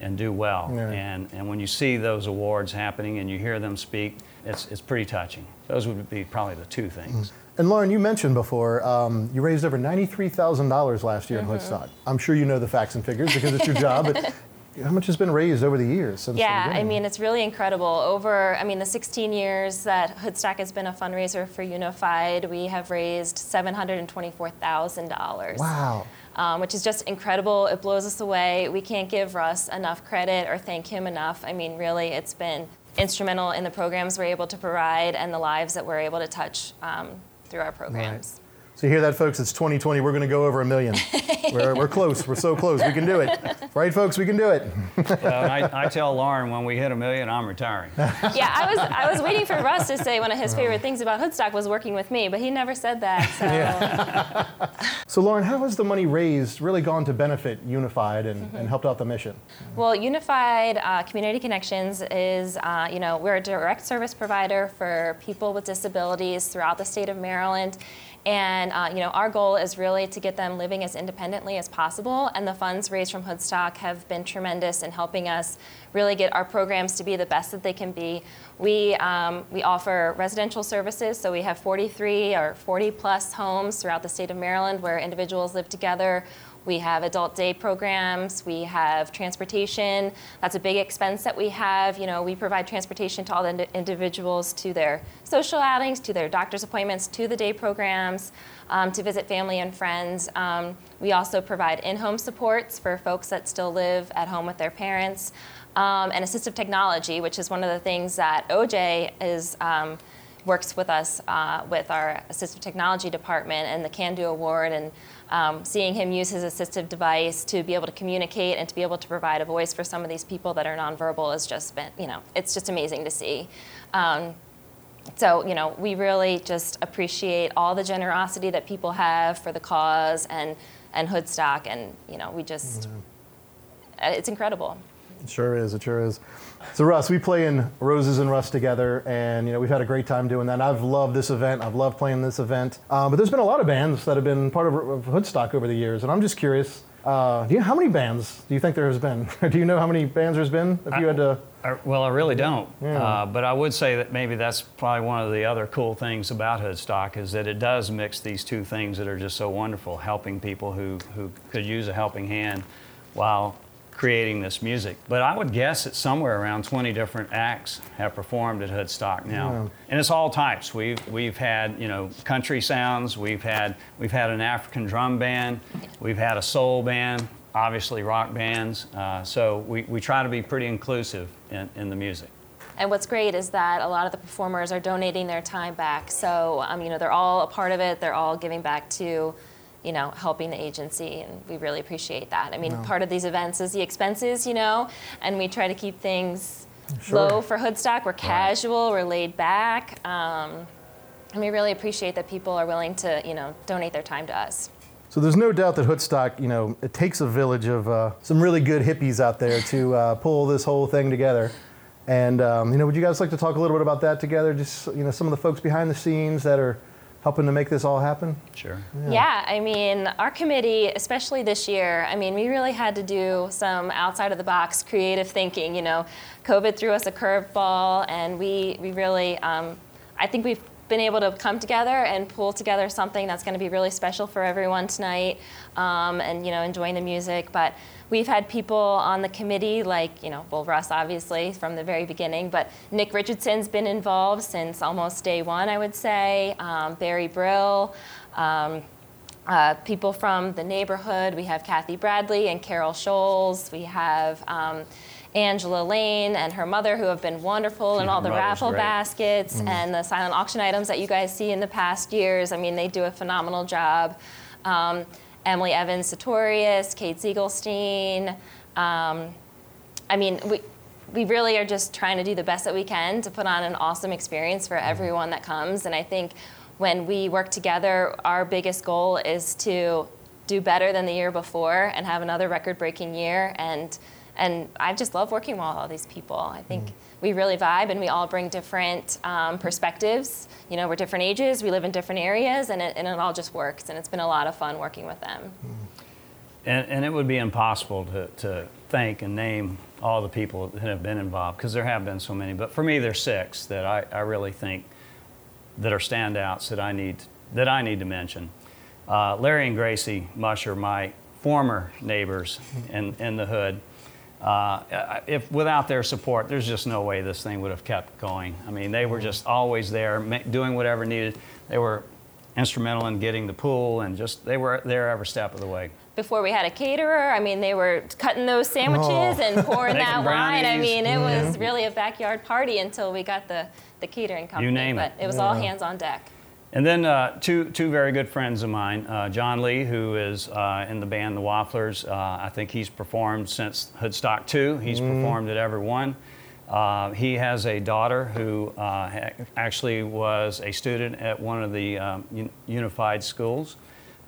and 0.00 0.16
do 0.16 0.32
well. 0.32 0.70
Yeah. 0.74 0.90
And, 0.90 1.28
and 1.32 1.48
when 1.48 1.60
you 1.60 1.66
see 1.66 1.96
those 1.96 2.26
awards 2.26 2.72
happening 2.72 3.18
and 3.18 3.30
you 3.30 3.38
hear 3.38 3.58
them 3.58 3.76
speak, 3.76 4.16
it's, 4.44 4.70
it's 4.70 4.80
pretty 4.80 5.04
touching. 5.04 5.46
Those 5.68 5.86
would 5.86 6.08
be 6.08 6.24
probably 6.24 6.54
the 6.54 6.66
two 6.66 6.90
things. 6.90 7.28
Mm-hmm. 7.28 7.36
And 7.58 7.70
Lauren, 7.70 7.90
you 7.90 7.98
mentioned 7.98 8.34
before 8.34 8.86
um, 8.86 9.30
you 9.32 9.40
raised 9.40 9.64
over 9.64 9.78
$93,000 9.78 11.02
last 11.02 11.30
year 11.30 11.40
mm-hmm. 11.40 11.50
in 11.50 11.58
Hoodstock. 11.58 11.88
I'm 12.06 12.18
sure 12.18 12.34
you 12.34 12.44
know 12.44 12.58
the 12.58 12.68
facts 12.68 12.94
and 12.94 13.04
figures 13.04 13.34
because 13.34 13.54
it's 13.54 13.66
your 13.66 13.76
job, 13.76 14.12
but 14.12 14.34
how 14.82 14.90
much 14.90 15.06
has 15.06 15.16
been 15.16 15.30
raised 15.30 15.64
over 15.64 15.78
the 15.78 15.86
years 15.86 16.20
since 16.20 16.38
yeah 16.38 16.70
i 16.74 16.82
mean 16.82 17.04
it's 17.04 17.18
really 17.18 17.42
incredible 17.42 17.86
over 17.86 18.56
i 18.56 18.64
mean 18.64 18.78
the 18.78 18.84
16 18.84 19.32
years 19.32 19.84
that 19.84 20.16
hoodstock 20.18 20.56
has 20.56 20.70
been 20.70 20.86
a 20.86 20.92
fundraiser 20.92 21.48
for 21.48 21.62
unified 21.62 22.44
we 22.44 22.66
have 22.66 22.90
raised 22.90 23.36
$724000 23.36 25.58
wow 25.58 26.06
um, 26.36 26.60
which 26.60 26.74
is 26.74 26.82
just 26.82 27.02
incredible. 27.02 27.66
It 27.66 27.82
blows 27.82 28.06
us 28.06 28.20
away. 28.20 28.68
We 28.68 28.80
can't 28.80 29.08
give 29.08 29.34
Russ 29.34 29.68
enough 29.68 30.04
credit 30.04 30.48
or 30.48 30.58
thank 30.58 30.86
him 30.86 31.06
enough. 31.06 31.44
I 31.44 31.52
mean, 31.52 31.76
really, 31.76 32.08
it's 32.08 32.34
been 32.34 32.68
instrumental 32.98 33.50
in 33.50 33.64
the 33.64 33.70
programs 33.70 34.18
we're 34.18 34.24
able 34.24 34.46
to 34.46 34.56
provide 34.56 35.14
and 35.14 35.32
the 35.32 35.38
lives 35.38 35.74
that 35.74 35.84
we're 35.84 35.98
able 35.98 36.18
to 36.18 36.28
touch 36.28 36.72
um, 36.82 37.10
through 37.46 37.60
our 37.60 37.72
programs. 37.72 38.38
Right. 38.38 38.45
So 38.76 38.86
you 38.86 38.92
hear 38.92 39.00
that, 39.00 39.14
folks? 39.14 39.40
It's 39.40 39.54
2020. 39.54 40.02
We're 40.02 40.10
going 40.10 40.20
to 40.20 40.28
go 40.28 40.44
over 40.44 40.60
a 40.60 40.64
million. 40.66 40.94
we're, 41.52 41.74
we're 41.74 41.88
close. 41.88 42.28
We're 42.28 42.34
so 42.34 42.54
close. 42.54 42.84
We 42.84 42.92
can 42.92 43.06
do 43.06 43.20
it. 43.20 43.56
Right, 43.72 43.92
folks? 43.92 44.18
We 44.18 44.26
can 44.26 44.36
do 44.36 44.50
it. 44.50 44.70
well, 45.22 45.50
I, 45.50 45.70
I, 45.72 45.88
tell 45.88 46.14
Lauren 46.14 46.50
when 46.50 46.66
we 46.66 46.76
hit 46.76 46.92
a 46.92 46.96
million, 46.96 47.30
I'm 47.30 47.46
retiring. 47.46 47.90
yeah, 47.96 48.52
I 48.54 48.66
was 48.68 48.78
I 48.78 49.10
was 49.10 49.22
waiting 49.22 49.46
for 49.46 49.54
Russ 49.62 49.86
to 49.86 49.96
say 49.96 50.20
one 50.20 50.30
of 50.30 50.38
his 50.38 50.54
favorite 50.54 50.82
things 50.82 51.00
about 51.00 51.20
Hoodstock 51.20 51.54
was 51.54 51.66
working 51.68 51.94
with 51.94 52.10
me, 52.10 52.28
but 52.28 52.38
he 52.38 52.50
never 52.50 52.74
said 52.74 53.00
that. 53.00 53.30
So. 53.38 53.44
Yeah. 53.46 54.46
so 55.06 55.22
Lauren, 55.22 55.42
how 55.42 55.56
has 55.58 55.76
the 55.76 55.84
money 55.84 56.04
raised 56.04 56.60
really 56.60 56.82
gone 56.82 57.06
to 57.06 57.14
benefit 57.14 57.58
Unified 57.66 58.26
and, 58.26 58.44
mm-hmm. 58.44 58.56
and 58.56 58.68
helped 58.68 58.84
out 58.84 58.98
the 58.98 59.06
mission? 59.06 59.36
Well, 59.74 59.94
Unified 59.94 60.76
uh, 60.82 61.02
Community 61.04 61.38
Connections 61.38 62.02
is 62.10 62.58
uh, 62.58 62.88
you 62.92 63.00
know 63.00 63.16
we're 63.16 63.36
a 63.36 63.42
direct 63.42 63.86
service 63.86 64.12
provider 64.12 64.70
for 64.76 65.16
people 65.22 65.54
with 65.54 65.64
disabilities 65.64 66.48
throughout 66.48 66.76
the 66.76 66.84
state 66.84 67.08
of 67.08 67.16
Maryland 67.16 67.78
and 68.26 68.72
uh, 68.72 68.88
you 68.90 68.98
know, 68.98 69.10
our 69.10 69.30
goal 69.30 69.54
is 69.54 69.78
really 69.78 70.08
to 70.08 70.18
get 70.18 70.36
them 70.36 70.58
living 70.58 70.82
as 70.82 70.96
independently 70.96 71.58
as 71.58 71.68
possible. 71.68 72.28
And 72.34 72.46
the 72.46 72.54
funds 72.54 72.90
raised 72.90 73.12
from 73.12 73.22
Hoodstock 73.22 73.76
have 73.76 74.06
been 74.08 74.24
tremendous 74.24 74.82
in 74.82 74.90
helping 74.90 75.28
us 75.28 75.58
really 75.92 76.16
get 76.16 76.34
our 76.34 76.44
programs 76.44 76.96
to 76.96 77.04
be 77.04 77.14
the 77.14 77.24
best 77.24 77.52
that 77.52 77.62
they 77.62 77.72
can 77.72 77.92
be. 77.92 78.24
We 78.58 78.96
um, 78.96 79.44
we 79.52 79.62
offer 79.62 80.14
residential 80.18 80.64
services, 80.64 81.18
so 81.18 81.30
we 81.30 81.42
have 81.42 81.58
43 81.58 82.34
or 82.34 82.54
40 82.56 82.90
plus 82.90 83.32
homes 83.32 83.80
throughout 83.80 84.02
the 84.02 84.08
state 84.08 84.32
of 84.32 84.36
Maryland 84.36 84.82
where 84.82 84.98
individuals 84.98 85.54
live 85.54 85.68
together. 85.68 86.24
We 86.66 86.80
have 86.80 87.04
adult 87.04 87.36
day 87.36 87.54
programs. 87.54 88.44
We 88.44 88.64
have 88.64 89.12
transportation. 89.12 90.12
That's 90.40 90.56
a 90.56 90.60
big 90.60 90.76
expense 90.76 91.22
that 91.22 91.36
we 91.36 91.48
have. 91.50 91.96
You 91.96 92.06
know, 92.06 92.24
we 92.24 92.34
provide 92.34 92.66
transportation 92.66 93.24
to 93.26 93.34
all 93.34 93.44
the 93.44 93.50
ind- 93.50 93.68
individuals 93.72 94.52
to 94.54 94.72
their 94.72 95.00
social 95.22 95.60
outings, 95.60 96.00
to 96.00 96.12
their 96.12 96.28
doctor's 96.28 96.64
appointments, 96.64 97.06
to 97.08 97.28
the 97.28 97.36
day 97.36 97.52
programs, 97.52 98.32
um, 98.68 98.90
to 98.92 99.04
visit 99.04 99.28
family 99.28 99.60
and 99.60 99.74
friends. 99.74 100.28
Um, 100.34 100.76
we 101.00 101.12
also 101.12 101.40
provide 101.40 101.80
in-home 101.80 102.18
supports 102.18 102.80
for 102.80 102.98
folks 102.98 103.28
that 103.28 103.48
still 103.48 103.72
live 103.72 104.10
at 104.16 104.26
home 104.26 104.44
with 104.44 104.58
their 104.58 104.72
parents, 104.72 105.32
um, 105.76 106.10
and 106.12 106.24
assistive 106.24 106.54
technology, 106.54 107.20
which 107.20 107.38
is 107.38 107.48
one 107.48 107.62
of 107.62 107.70
the 107.70 107.78
things 107.78 108.16
that 108.16 108.48
OJ 108.48 109.12
is 109.20 109.56
um, 109.60 109.98
works 110.46 110.76
with 110.76 110.88
us 110.88 111.20
uh, 111.28 111.62
with 111.68 111.90
our 111.90 112.22
assistive 112.30 112.60
technology 112.60 113.10
department 113.10 113.66
and 113.68 113.84
the 113.84 113.88
Can 113.88 114.14
Do 114.14 114.26
Award 114.26 114.72
and 114.72 114.92
um, 115.30 115.64
seeing 115.64 115.94
him 115.94 116.12
use 116.12 116.30
his 116.30 116.44
assistive 116.44 116.88
device 116.88 117.44
to 117.46 117.62
be 117.62 117.74
able 117.74 117.86
to 117.86 117.92
communicate 117.92 118.58
and 118.58 118.68
to 118.68 118.74
be 118.74 118.82
able 118.82 118.98
to 118.98 119.08
provide 119.08 119.40
a 119.40 119.44
voice 119.44 119.72
for 119.72 119.82
some 119.82 120.02
of 120.02 120.08
these 120.08 120.24
people 120.24 120.54
that 120.54 120.66
are 120.66 120.76
nonverbal 120.76 121.32
has 121.32 121.46
just 121.46 121.74
been, 121.74 121.90
you 121.98 122.06
know, 122.06 122.20
it's 122.34 122.54
just 122.54 122.68
amazing 122.68 123.04
to 123.04 123.10
see. 123.10 123.48
Um, 123.92 124.34
so, 125.14 125.46
you 125.46 125.54
know, 125.54 125.74
we 125.78 125.94
really 125.94 126.40
just 126.40 126.78
appreciate 126.82 127.52
all 127.56 127.74
the 127.74 127.84
generosity 127.84 128.50
that 128.50 128.66
people 128.66 128.92
have 128.92 129.38
for 129.38 129.52
the 129.52 129.60
cause 129.60 130.26
and, 130.26 130.56
and 130.92 131.08
Hoodstock, 131.08 131.66
and, 131.66 131.94
you 132.08 132.18
know, 132.18 132.30
we 132.30 132.42
just, 132.42 132.88
mm-hmm. 132.88 132.98
it's 134.02 134.28
incredible. 134.28 134.78
It 135.22 135.30
sure 135.30 135.56
is, 135.56 135.74
it 135.74 135.82
sure 135.82 136.00
is. 136.04 136.20
So 136.74 136.84
Russ, 136.84 137.08
we 137.08 137.18
play 137.18 137.46
in 137.46 137.70
Roses 137.80 138.18
and 138.18 138.30
Rust 138.30 138.52
together, 138.52 139.02
and 139.06 139.46
you 139.46 139.52
know 139.52 139.60
we've 139.60 139.70
had 139.70 139.80
a 139.80 139.86
great 139.86 140.06
time 140.06 140.28
doing 140.28 140.46
that. 140.48 140.60
I've 140.60 140.82
loved 140.82 141.14
this 141.14 141.30
event. 141.30 141.62
I've 141.62 141.74
loved 141.74 141.98
playing 141.98 142.22
this 142.22 142.38
event. 142.38 142.78
Uh, 142.90 143.08
but 143.08 143.16
there's 143.16 143.30
been 143.30 143.40
a 143.40 143.44
lot 143.44 143.60
of 143.60 143.66
bands 143.66 144.04
that 144.04 144.16
have 144.16 144.24
been 144.24 144.50
part 144.50 144.66
of, 144.66 144.74
of 144.74 145.04
Hoodstock 145.04 145.54
over 145.54 145.66
the 145.66 145.74
years, 145.74 146.02
and 146.02 146.12
I'm 146.12 146.20
just 146.20 146.36
curious. 146.36 146.82
Uh, 147.06 147.46
do 147.46 147.54
you, 147.54 147.60
how 147.60 147.74
many 147.74 147.88
bands 147.88 148.42
do 148.48 148.54
you 148.54 148.58
think 148.58 148.74
there 148.74 148.88
has 148.88 148.98
been? 148.98 149.28
do 149.50 149.58
you 149.58 149.64
know 149.64 149.78
how 149.78 149.86
many 149.86 150.04
bands 150.04 150.36
there's 150.36 150.50
been? 150.50 150.78
If 150.84 150.98
you 150.98 151.06
had 151.06 151.16
to. 151.18 151.38
I, 151.62 151.74
well, 151.84 152.02
I 152.02 152.08
really 152.08 152.34
don't. 152.34 152.68
Yeah. 152.82 153.00
Uh, 153.00 153.26
but 153.26 153.44
I 153.44 153.52
would 153.52 153.72
say 153.72 153.96
that 153.96 154.12
maybe 154.12 154.34
that's 154.34 154.60
probably 154.60 155.06
one 155.06 155.22
of 155.22 155.32
the 155.32 155.44
other 155.44 155.68
cool 155.68 155.94
things 155.94 156.32
about 156.32 156.60
Hoodstock 156.60 157.16
is 157.16 157.30
that 157.32 157.46
it 157.46 157.60
does 157.60 157.92
mix 157.92 158.18
these 158.18 158.42
two 158.42 158.64
things 158.64 158.98
that 158.98 159.06
are 159.06 159.18
just 159.18 159.36
so 159.36 159.48
wonderful, 159.48 159.96
helping 159.96 160.40
people 160.40 160.72
who, 160.72 160.98
who 161.14 161.30
could 161.50 161.64
use 161.64 161.86
a 161.86 161.92
helping 161.92 162.26
hand 162.26 162.64
while 163.14 163.56
creating 163.96 164.40
this 164.40 164.60
music. 164.60 164.96
But 165.08 165.22
I 165.22 165.36
would 165.36 165.52
guess 165.52 165.84
that 165.84 165.94
somewhere 165.94 166.40
around 166.40 166.64
20 166.64 166.92
different 166.92 167.32
acts 167.32 167.80
have 167.96 168.14
performed 168.14 168.62
at 168.62 168.68
Hoodstock 168.68 169.24
now, 169.24 169.70
and 169.88 169.98
it's 169.98 170.10
all 170.10 170.28
types. 170.28 170.74
We've 170.74 171.04
we've 171.08 171.36
had 171.36 171.80
you 171.80 171.88
know 171.88 172.10
country 172.24 172.60
sounds, 172.60 173.16
we've 173.16 173.42
had 173.42 173.76
we've 173.98 174.12
had 174.12 174.30
an 174.30 174.40
African 174.40 174.84
drum 174.84 175.18
band, 175.18 175.60
we've 175.98 176.18
had 176.18 176.36
a 176.36 176.42
soul 176.42 176.82
band, 176.82 177.26
obviously 177.54 178.02
rock 178.02 178.34
bands. 178.34 178.86
Uh, 178.94 179.24
so 179.24 179.58
we, 179.60 179.82
we 179.84 179.98
try 179.98 180.22
to 180.22 180.28
be 180.28 180.42
pretty 180.42 180.66
inclusive 180.66 181.28
in, 181.50 181.68
in 181.74 181.88
the 181.88 181.96
music. 181.96 182.28
And 182.78 182.90
what's 182.90 183.06
great 183.06 183.34
is 183.34 183.48
that 183.50 183.80
a 183.80 183.88
lot 183.88 184.04
of 184.04 184.12
the 184.12 184.18
performers 184.18 184.70
are 184.70 184.80
donating 184.80 185.26
their 185.26 185.40
time 185.40 185.72
back. 185.72 186.10
So, 186.10 186.62
um, 186.68 186.82
you 186.82 186.90
know, 186.90 186.98
they're 186.98 187.10
all 187.10 187.40
a 187.40 187.46
part 187.46 187.72
of 187.72 187.80
it. 187.80 187.98
They're 187.98 188.12
all 188.12 188.36
giving 188.36 188.60
back 188.60 188.90
to, 188.90 189.34
you 189.86 189.92
know, 189.92 190.10
helping 190.10 190.50
the 190.50 190.60
agency, 190.60 191.20
and 191.20 191.40
we 191.48 191.56
really 191.58 191.78
appreciate 191.78 192.28
that. 192.30 192.52
I 192.52 192.58
mean, 192.58 192.76
part 192.82 193.02
of 193.02 193.08
these 193.08 193.24
events 193.24 193.60
is 193.60 193.70
the 193.72 193.80
expenses, 193.80 194.44
you 194.44 194.52
know, 194.52 194.88
and 195.22 195.38
we 195.38 195.46
try 195.46 195.68
to 195.68 195.74
keep 195.74 196.00
things 196.00 196.66
low 197.12 197.40
for 197.40 197.56
Hoodstock. 197.56 198.04
We're 198.04 198.12
casual, 198.12 198.90
we're 198.90 199.04
laid 199.04 199.36
back, 199.36 200.04
um, 200.04 200.66
and 201.32 201.40
we 201.40 201.50
really 201.50 201.70
appreciate 201.70 202.16
that 202.16 202.28
people 202.28 202.52
are 202.54 202.66
willing 202.66 202.96
to, 202.96 203.22
you 203.24 203.34
know, 203.34 203.54
donate 203.66 203.92
their 203.92 204.02
time 204.02 204.26
to 204.26 204.36
us. 204.36 204.70
So 205.08 205.20
there's 205.20 205.36
no 205.36 205.52
doubt 205.52 205.76
that 205.76 205.86
Hoodstock, 205.86 206.40
you 206.40 206.48
know, 206.48 206.76
it 206.82 206.92
takes 206.92 207.20
a 207.20 207.26
village 207.28 207.66
of 207.66 207.88
uh, 207.88 208.10
some 208.22 208.40
really 208.42 208.60
good 208.60 208.82
hippies 208.82 209.20
out 209.20 209.38
there 209.38 209.60
to 209.62 209.94
uh, 209.94 210.14
pull 210.16 210.46
this 210.46 210.64
whole 210.64 210.88
thing 210.88 211.10
together. 211.10 211.52
And 212.08 212.40
um, 212.40 212.72
you 212.72 212.78
know, 212.78 212.86
would 212.86 212.96
you 212.96 213.02
guys 213.02 213.20
like 213.20 213.30
to 213.30 213.36
talk 213.36 213.54
a 213.54 213.60
little 213.60 213.76
bit 213.76 213.82
about 213.82 214.00
that 214.00 214.18
together? 214.18 214.52
Just 214.52 214.88
you 214.88 215.04
know, 215.04 215.12
some 215.12 215.28
of 215.28 215.30
the 215.30 215.36
folks 215.36 215.60
behind 215.60 215.88
the 215.88 215.94
scenes 215.94 216.42
that 216.42 216.58
are 216.58 216.76
helping 217.26 217.44
to 217.44 217.50
make 217.50 217.68
this 217.68 217.84
all 217.84 217.98
happen. 217.98 218.36
Sure. 218.54 218.80
Yeah. 219.10 219.44
I 219.48 219.58
mean, 219.58 220.06
our 220.16 220.30
committee, 220.30 220.92
especially 220.94 221.42
this 221.42 221.66
year, 221.66 222.06
I 222.08 222.14
mean, 222.14 222.34
we 222.34 222.46
really 222.46 222.70
had 222.70 222.94
to 222.94 223.02
do 223.02 223.48
some 223.50 223.90
outside 223.90 224.30
of 224.30 224.38
the 224.38 224.44
box 224.44 224.84
creative 224.84 225.28
thinking. 225.28 225.74
You 225.74 225.82
know, 225.82 226.06
COVID 226.44 226.76
threw 226.76 226.92
us 226.92 227.06
a 227.06 227.10
curveball, 227.10 228.04
and 228.08 228.38
we, 228.38 228.76
we 228.78 228.92
really, 228.92 229.38
um, 229.38 229.76
I 230.16 230.28
think 230.28 230.44
we've 230.44 230.60
been 230.88 231.00
able 231.00 231.20
to 231.20 231.32
come 231.32 231.58
together 231.58 231.90
and 231.90 232.28
pull 232.28 232.52
together 232.52 232.88
something 232.88 233.26
that's 233.26 233.42
going 233.42 233.54
to 233.54 233.58
be 233.58 233.68
really 233.68 233.90
special 233.90 234.26
for 234.26 234.42
everyone 234.42 234.86
tonight 234.86 235.38
um, 235.76 236.20
and, 236.20 236.44
you 236.44 236.52
know, 236.52 236.62
enjoying 236.62 236.94
the 236.94 237.00
music. 237.00 237.50
But 237.52 237.74
we've 238.10 238.26
had 238.26 238.48
people 238.48 238.76
on 238.76 239.22
the 239.22 239.28
committee, 239.28 239.82
like, 239.82 240.22
you 240.22 240.30
know, 240.30 240.46
well, 240.50 240.64
Russ 240.64 240.90
obviously 240.90 241.52
from 241.52 241.76
the 241.76 241.84
very 241.84 242.04
beginning, 242.04 242.50
but 242.50 242.70
Nick 242.90 243.12
Richardson's 243.12 243.68
been 243.68 243.86
involved 243.86 244.42
since 244.42 244.82
almost 244.82 245.24
day 245.24 245.42
one, 245.42 245.68
I 245.68 245.78
would 245.78 245.94
say. 245.94 246.54
Um, 246.58 246.94
Barry 246.94 247.28
Brill. 247.28 247.94
Um, 248.34 248.82
uh, 249.46 249.74
people 249.74 250.12
from 250.12 250.52
the 250.54 250.64
neighborhood. 250.64 251.34
We 251.34 251.44
have 251.44 251.62
Kathy 251.62 251.96
Bradley 251.96 252.48
and 252.48 252.60
Carol 252.60 252.92
Scholes. 252.92 253.70
We 253.70 253.82
have 253.82 254.42
um, 254.48 254.84
Angela 255.36 255.84
Lane 255.84 256.34
and 256.34 256.52
her 256.54 256.64
mother, 256.64 256.96
who 256.96 257.04
have 257.04 257.20
been 257.20 257.42
wonderful 257.42 257.98
in 257.98 258.06
Yeah, 258.06 258.12
all 258.12 258.20
the 258.22 258.30
raffle 258.30 258.70
great. 258.70 258.78
baskets 258.80 259.60
and 259.60 259.92
the 259.92 260.02
silent 260.02 260.34
auction 260.34 260.62
items 260.62 260.88
that 260.88 260.98
you 260.98 261.06
guys 261.06 261.32
see 261.36 261.50
in 261.50 261.60
the 261.60 261.66
past 261.66 262.12
years. 262.12 262.52
I 262.52 262.56
mean, 262.56 262.74
they 262.74 262.88
do 262.88 263.04
a 263.04 263.10
phenomenal 263.10 263.64
job. 263.64 264.18
Um, 264.64 265.04
Emily 265.44 265.72
Evans 265.72 266.06
Sartorius, 266.06 266.94
Kate 266.94 267.18
Siegelstein. 267.18 268.30
Um, 268.76 269.34
I 270.08 270.16
mean, 270.16 270.40
we, 270.46 270.60
we 271.12 271.24
really 271.26 271.58
are 271.58 271.66
just 271.66 271.92
trying 271.92 272.16
to 272.16 272.24
do 272.24 272.34
the 272.34 272.42
best 272.42 272.64
that 272.64 272.74
we 272.74 272.82
can 272.82 273.20
to 273.20 273.30
put 273.30 273.46
on 273.46 273.62
an 273.62 273.74
awesome 273.74 274.12
experience 274.12 274.66
for 274.66 274.78
everyone 274.78 275.30
that 275.30 275.42
comes. 275.42 275.84
And 275.84 275.94
I 275.94 276.02
think 276.02 276.32
when 276.78 277.06
we 277.06 277.28
work 277.28 277.50
together, 277.50 278.14
our 278.24 278.44
biggest 278.44 278.84
goal 278.84 279.18
is 279.18 279.54
to 279.56 280.08
do 280.46 280.60
better 280.60 280.92
than 280.92 281.04
the 281.04 281.12
year 281.12 281.30
before 281.30 281.92
and 281.94 282.06
have 282.06 282.22
another 282.22 282.48
record-breaking 282.48 283.14
year. 283.14 283.54
And 283.58 283.98
and 284.36 284.68
I 284.78 284.94
just 284.94 285.14
love 285.14 285.30
working 285.32 285.56
with 285.56 285.64
all 285.64 285.88
these 285.88 286.06
people. 286.06 286.36
I 286.36 286.62
think 286.62 286.92
we 287.20 287.32
really 287.32 287.56
vibe, 287.56 287.90
and 287.90 288.00
we 288.00 288.08
all 288.08 288.26
bring 288.26 288.48
different 288.48 289.18
um, 289.24 289.58
perspectives. 289.58 290.48
You 290.68 290.76
know, 290.76 290.88
we're 290.88 290.96
different 290.96 291.22
ages, 291.22 291.62
we 291.62 291.70
live 291.70 291.84
in 291.84 291.90
different 291.90 292.20
areas, 292.20 292.70
and 292.70 292.82
it, 292.82 292.94
and 292.96 293.06
it 293.06 293.18
all 293.18 293.32
just 293.32 293.54
works. 293.54 293.88
And 293.88 293.98
it's 293.98 294.08
been 294.08 294.20
a 294.20 294.26
lot 294.26 294.46
of 294.46 294.54
fun 294.54 294.78
working 294.78 295.06
with 295.06 295.20
them. 295.20 295.52
And, 296.64 296.88
and 296.88 297.04
it 297.04 297.10
would 297.10 297.28
be 297.28 297.38
impossible 297.38 298.04
to, 298.06 298.26
to 298.38 298.68
thank 298.88 299.22
and 299.22 299.36
name 299.36 299.78
all 300.02 300.20
the 300.20 300.28
people 300.28 300.68
that 300.68 300.82
have 300.82 301.02
been 301.02 301.18
involved 301.18 301.56
because 301.56 301.72
there 301.72 301.84
have 301.84 302.04
been 302.04 302.20
so 302.20 302.34
many. 302.34 302.52
But 302.52 302.72
for 302.72 302.82
me, 302.82 302.98
there's 302.98 303.22
six 303.22 303.66
that 303.66 303.86
I, 303.86 304.04
I 304.12 304.20
really 304.20 304.52
think 304.52 304.84
that 305.78 305.92
are 305.92 305.98
standouts 305.98 306.68
that 306.68 306.80
I 306.80 306.92
need 306.92 307.16
that 307.54 307.68
I 307.68 307.82
need 307.82 308.00
to 308.00 308.04
mention. 308.04 308.50
Uh, 309.06 309.36
Larry 309.36 309.68
and 309.68 309.76
Gracie 309.76 310.28
Musher, 310.34 310.74
my 310.74 311.12
former 311.42 311.92
neighbors 312.00 312.58
in, 312.90 313.14
in 313.18 313.36
the 313.36 313.46
hood. 313.46 313.80
Uh, 314.40 315.20
if 315.26 315.50
without 315.50 315.88
their 315.88 316.02
support, 316.02 316.48
there's 316.48 316.66
just 316.66 316.86
no 316.86 317.02
way 317.02 317.22
this 317.22 317.42
thing 317.42 317.60
would 317.62 317.70
have 317.70 317.84
kept 317.84 318.18
going. 318.18 318.54
I 318.66 318.70
mean, 318.70 318.90
they 318.90 319.06
were 319.06 319.20
just 319.20 319.46
always 319.46 319.90
there, 319.90 320.20
ma- 320.20 320.38
doing 320.50 320.74
whatever 320.74 321.04
needed. 321.04 321.38
They 321.68 321.78
were 321.78 322.04
instrumental 322.56 323.06
in 323.06 323.18
getting 323.18 323.46
the 323.46 323.52
pool, 323.52 324.02
and 324.02 324.16
just 324.16 324.44
they 324.44 324.56
were 324.56 324.80
there 324.84 325.08
every 325.10 325.26
step 325.26 325.54
of 325.54 325.60
the 325.60 325.66
way. 325.66 325.90
before 326.14 326.40
we 326.42 326.50
had 326.50 326.64
a 326.64 326.70
caterer. 326.70 327.30
I 327.30 327.40
mean, 327.40 327.60
they 327.60 327.74
were 327.74 328.04
cutting 328.18 328.46
those 328.46 328.68
sandwiches 328.68 329.38
Oh. 329.38 329.42
and 329.42 329.66
pouring 329.66 329.94
Making 329.98 330.06
that 330.06 330.24
wine. 330.24 330.64
I 330.64 330.78
mean, 330.78 331.04
it 331.06 331.18
was 331.18 331.58
really 331.58 331.84
a 331.84 331.90
backyard 331.90 332.42
party 332.44 332.78
until 332.78 333.12
we 333.12 333.22
got 333.22 333.48
the, 333.48 333.66
the 334.00 334.06
catering 334.06 334.48
company. 334.48 334.66
You 334.66 334.72
name 334.72 334.96
but 334.96 335.12
it. 335.18 335.24
it 335.24 335.26
was 335.26 335.36
all 335.36 335.52
hands 335.54 335.82
on 335.82 335.96
deck. 335.98 336.30
And 336.72 336.84
then 336.84 337.04
uh, 337.04 337.38
two, 337.40 337.70
two 337.70 337.90
very 337.90 338.12
good 338.12 338.28
friends 338.28 338.62
of 338.62 338.70
mine, 338.70 339.06
uh, 339.06 339.28
John 339.28 339.62
Lee, 339.62 339.84
who 339.84 340.16
is 340.16 340.48
uh, 340.48 340.86
in 340.88 341.00
the 341.00 341.06
band 341.06 341.36
The 341.36 341.40
Wafflers. 341.40 342.06
Uh, 342.06 342.12
I 342.44 342.50
think 342.52 342.70
he's 342.70 342.88
performed 342.88 343.48
since 343.48 343.92
Hoodstock 344.00 344.46
2. 344.46 344.78
He's 344.78 345.00
performed 345.00 345.48
at 345.48 345.56
every 345.56 345.80
one. 345.80 346.16
Uh, 346.68 347.12
he 347.12 347.34
has 347.34 347.64
a 347.64 347.78
daughter 347.78 348.24
who 348.24 348.72
uh, 348.76 349.08
ha- 349.08 349.30
actually 349.56 350.02
was 350.02 350.60
a 350.60 350.72
student 350.72 351.20
at 351.20 351.38
one 351.38 351.62
of 351.62 351.72
the 351.72 351.98
um, 351.98 352.50
unified 352.66 353.22
schools. 353.22 353.76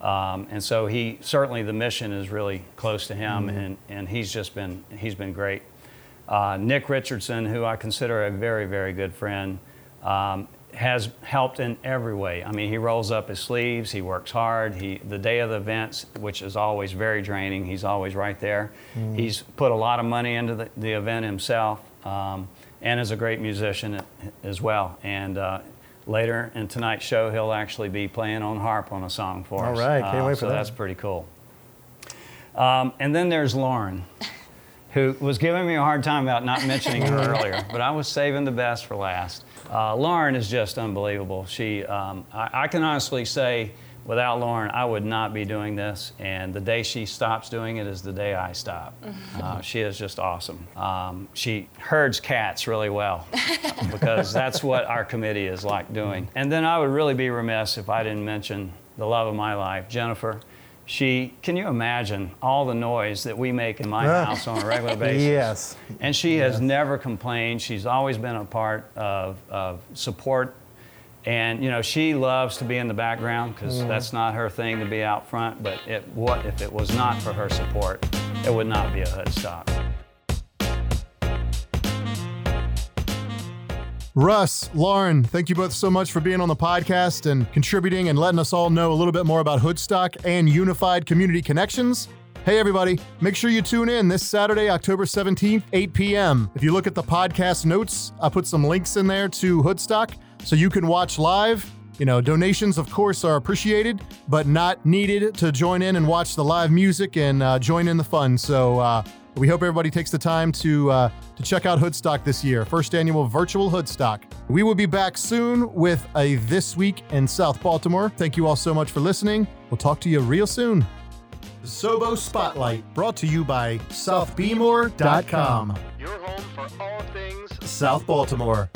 Um, 0.00 0.46
and 0.50 0.62
so 0.62 0.86
he 0.86 1.18
certainly 1.20 1.64
the 1.64 1.72
mission 1.72 2.12
is 2.12 2.30
really 2.30 2.62
close 2.76 3.08
to 3.08 3.14
him, 3.14 3.48
and, 3.48 3.76
and 3.88 4.08
he's 4.08 4.32
just 4.32 4.54
been 4.54 4.84
he's 4.96 5.16
been 5.16 5.32
great. 5.32 5.62
Uh, 6.28 6.56
Nick 6.60 6.88
Richardson, 6.88 7.44
who 7.46 7.64
I 7.64 7.74
consider 7.74 8.26
a 8.26 8.30
very 8.30 8.66
very 8.66 8.92
good 8.92 9.12
friend, 9.12 9.58
um, 10.04 10.46
has 10.74 11.08
helped 11.22 11.60
in 11.60 11.76
every 11.82 12.14
way. 12.14 12.44
I 12.44 12.52
mean, 12.52 12.68
he 12.68 12.78
rolls 12.78 13.10
up 13.10 13.28
his 13.28 13.40
sleeves, 13.40 13.90
he 13.90 14.02
works 14.02 14.30
hard. 14.30 14.74
He 14.74 14.98
the 15.08 15.18
day 15.18 15.40
of 15.40 15.50
the 15.50 15.56
events, 15.56 16.06
which 16.20 16.42
is 16.42 16.56
always 16.56 16.92
very 16.92 17.22
draining, 17.22 17.64
he's 17.66 17.84
always 17.84 18.14
right 18.14 18.38
there. 18.38 18.70
He's 19.16 19.42
put 19.56 19.72
a 19.72 19.74
lot 19.74 19.98
of 19.98 20.06
money 20.06 20.34
into 20.34 20.54
the, 20.54 20.68
the 20.76 20.92
event 20.92 21.24
himself, 21.24 21.80
um, 22.06 22.48
and 22.82 23.00
is 23.00 23.10
a 23.10 23.16
great 23.16 23.40
musician 23.40 24.02
as 24.44 24.60
well. 24.60 24.98
And 25.02 25.36
uh, 25.38 25.60
later 26.06 26.52
in 26.54 26.68
tonight's 26.68 27.04
show, 27.04 27.30
he'll 27.30 27.52
actually 27.52 27.88
be 27.88 28.06
playing 28.06 28.42
on 28.42 28.58
harp 28.58 28.92
on 28.92 29.02
a 29.04 29.10
song 29.10 29.44
for 29.44 29.64
All 29.64 29.72
us. 29.72 29.78
right, 29.78 30.02
can't 30.02 30.18
Uh, 30.18 30.26
wait 30.26 30.34
for 30.34 30.40
so 30.40 30.46
that. 30.48 30.52
So 30.52 30.56
that's 30.56 30.70
pretty 30.70 30.94
cool. 30.94 31.26
Um, 32.54 32.92
and 33.00 33.14
then 33.14 33.28
there's 33.28 33.54
Lauren, 33.54 34.04
who 34.92 35.14
was 35.20 35.38
giving 35.38 35.66
me 35.66 35.74
a 35.74 35.80
hard 35.82 36.02
time 36.02 36.24
about 36.24 36.44
not 36.44 36.66
mentioning 36.66 37.02
her 37.02 37.18
earlier, 37.34 37.64
but 37.70 37.80
I 37.80 37.90
was 37.90 38.08
saving 38.08 38.44
the 38.44 38.50
best 38.50 38.86
for 38.86 38.96
last. 38.96 39.44
Uh, 39.70 39.94
Lauren 39.94 40.34
is 40.34 40.48
just 40.48 40.78
unbelievable. 40.78 41.44
She, 41.46 41.84
um, 41.84 42.24
I, 42.32 42.50
I 42.64 42.68
can 42.68 42.82
honestly 42.82 43.24
say, 43.24 43.72
without 44.06 44.40
Lauren, 44.40 44.70
I 44.70 44.86
would 44.86 45.04
not 45.04 45.34
be 45.34 45.44
doing 45.44 45.76
this. 45.76 46.12
And 46.18 46.54
the 46.54 46.60
day 46.60 46.82
she 46.82 47.04
stops 47.04 47.50
doing 47.50 47.76
it 47.76 47.86
is 47.86 48.00
the 48.00 48.12
day 48.12 48.34
I 48.34 48.52
stop. 48.52 48.94
Uh, 49.38 49.60
she 49.60 49.80
is 49.80 49.96
just 49.96 50.18
awesome. 50.18 50.66
Um, 50.76 51.28
she 51.32 51.68
herds 51.78 52.18
cats 52.18 52.66
really 52.66 52.90
well 52.90 53.28
because 53.92 54.32
that's 54.32 54.64
what 54.64 54.84
our 54.86 55.04
committee 55.04 55.46
is 55.46 55.64
like 55.64 55.92
doing. 55.92 56.28
And 56.34 56.50
then 56.50 56.64
I 56.64 56.76
would 56.78 56.90
really 56.90 57.14
be 57.14 57.30
remiss 57.30 57.78
if 57.78 57.88
I 57.88 58.02
didn't 58.02 58.24
mention 58.24 58.72
the 58.96 59.06
love 59.06 59.28
of 59.28 59.36
my 59.36 59.54
life, 59.54 59.88
Jennifer. 59.88 60.40
She, 60.88 61.34
can 61.42 61.54
you 61.58 61.68
imagine 61.68 62.30
all 62.40 62.64
the 62.64 62.74
noise 62.74 63.24
that 63.24 63.36
we 63.36 63.52
make 63.52 63.78
in 63.78 63.90
my 63.90 64.06
house 64.24 64.48
on 64.48 64.62
a 64.62 64.66
regular 64.66 64.96
basis? 64.96 65.22
Yes. 65.22 65.76
And 66.00 66.16
she 66.16 66.38
has 66.38 66.62
never 66.62 66.96
complained. 66.96 67.60
She's 67.60 67.84
always 67.84 68.16
been 68.16 68.36
a 68.36 68.44
part 68.46 68.90
of, 68.96 69.36
of 69.50 69.82
support. 69.92 70.54
And 71.26 71.62
you 71.62 71.70
know, 71.70 71.82
she 71.82 72.14
loves 72.14 72.56
to 72.56 72.64
be 72.64 72.78
in 72.78 72.88
the 72.88 72.94
background 72.94 73.54
because 73.54 73.82
mm. 73.82 73.88
that's 73.88 74.14
not 74.14 74.32
her 74.32 74.48
thing 74.48 74.78
to 74.78 74.86
be 74.86 75.02
out 75.02 75.28
front. 75.28 75.62
But 75.62 75.78
it, 75.86 76.08
what 76.14 76.46
if 76.46 76.62
it 76.62 76.72
was 76.72 76.94
not 76.96 77.20
for 77.20 77.34
her 77.34 77.50
support, 77.50 78.02
it 78.46 78.54
would 78.54 78.66
not 78.66 78.94
be 78.94 79.02
a 79.02 79.06
Hoodstock. 79.06 79.87
Russ, 84.18 84.68
Lauren, 84.74 85.22
thank 85.22 85.48
you 85.48 85.54
both 85.54 85.72
so 85.72 85.88
much 85.88 86.10
for 86.10 86.18
being 86.18 86.40
on 86.40 86.48
the 86.48 86.56
podcast 86.56 87.30
and 87.30 87.50
contributing 87.52 88.08
and 88.08 88.18
letting 88.18 88.40
us 88.40 88.52
all 88.52 88.68
know 88.68 88.90
a 88.90 88.92
little 88.92 89.12
bit 89.12 89.24
more 89.24 89.38
about 89.38 89.60
Hoodstock 89.60 90.16
and 90.24 90.48
Unified 90.48 91.06
Community 91.06 91.40
Connections. 91.40 92.08
Hey, 92.44 92.58
everybody, 92.58 92.98
make 93.20 93.36
sure 93.36 93.48
you 93.48 93.62
tune 93.62 93.88
in 93.88 94.08
this 94.08 94.26
Saturday, 94.26 94.70
October 94.70 95.04
17th, 95.04 95.62
8 95.72 95.92
p.m. 95.92 96.50
If 96.56 96.64
you 96.64 96.72
look 96.72 96.88
at 96.88 96.96
the 96.96 97.02
podcast 97.02 97.64
notes, 97.64 98.10
I 98.20 98.28
put 98.28 98.44
some 98.44 98.64
links 98.64 98.96
in 98.96 99.06
there 99.06 99.28
to 99.28 99.62
Hoodstock 99.62 100.16
so 100.42 100.56
you 100.56 100.68
can 100.68 100.88
watch 100.88 101.20
live. 101.20 101.70
You 102.00 102.06
know, 102.06 102.20
donations, 102.20 102.76
of 102.76 102.90
course, 102.90 103.22
are 103.22 103.36
appreciated, 103.36 104.00
but 104.26 104.48
not 104.48 104.84
needed 104.84 105.32
to 105.34 105.52
join 105.52 105.80
in 105.80 105.94
and 105.94 106.08
watch 106.08 106.34
the 106.34 106.42
live 106.42 106.72
music 106.72 107.16
and 107.16 107.40
uh, 107.40 107.60
join 107.60 107.86
in 107.86 107.96
the 107.96 108.04
fun. 108.04 108.36
So, 108.36 108.80
uh, 108.80 109.04
We 109.38 109.46
hope 109.46 109.62
everybody 109.62 109.88
takes 109.88 110.10
the 110.10 110.18
time 110.18 110.50
to 110.52 110.90
uh, 110.90 111.10
to 111.36 111.42
check 111.44 111.64
out 111.64 111.78
Hoodstock 111.78 112.24
this 112.24 112.42
year, 112.42 112.64
first 112.64 112.94
annual 112.94 113.28
virtual 113.28 113.70
Hoodstock. 113.70 114.22
We 114.48 114.64
will 114.64 114.74
be 114.74 114.86
back 114.86 115.16
soon 115.16 115.72
with 115.72 116.04
a 116.16 116.34
This 116.36 116.76
Week 116.76 117.04
in 117.10 117.28
South 117.28 117.62
Baltimore. 117.62 118.10
Thank 118.16 118.36
you 118.36 118.48
all 118.48 118.56
so 118.56 118.74
much 118.74 118.90
for 118.90 118.98
listening. 118.98 119.46
We'll 119.70 119.78
talk 119.78 120.00
to 120.00 120.08
you 120.08 120.18
real 120.20 120.46
soon. 120.46 120.84
Sobo 121.62 122.16
Spotlight, 122.16 122.82
brought 122.94 123.16
to 123.16 123.26
you 123.26 123.44
by 123.44 123.78
SouthBmore.com, 123.90 125.78
Your 125.98 126.18
home 126.18 126.40
for 126.54 126.82
all 126.82 127.00
things 127.12 127.70
South 127.70 128.06
Baltimore. 128.06 128.70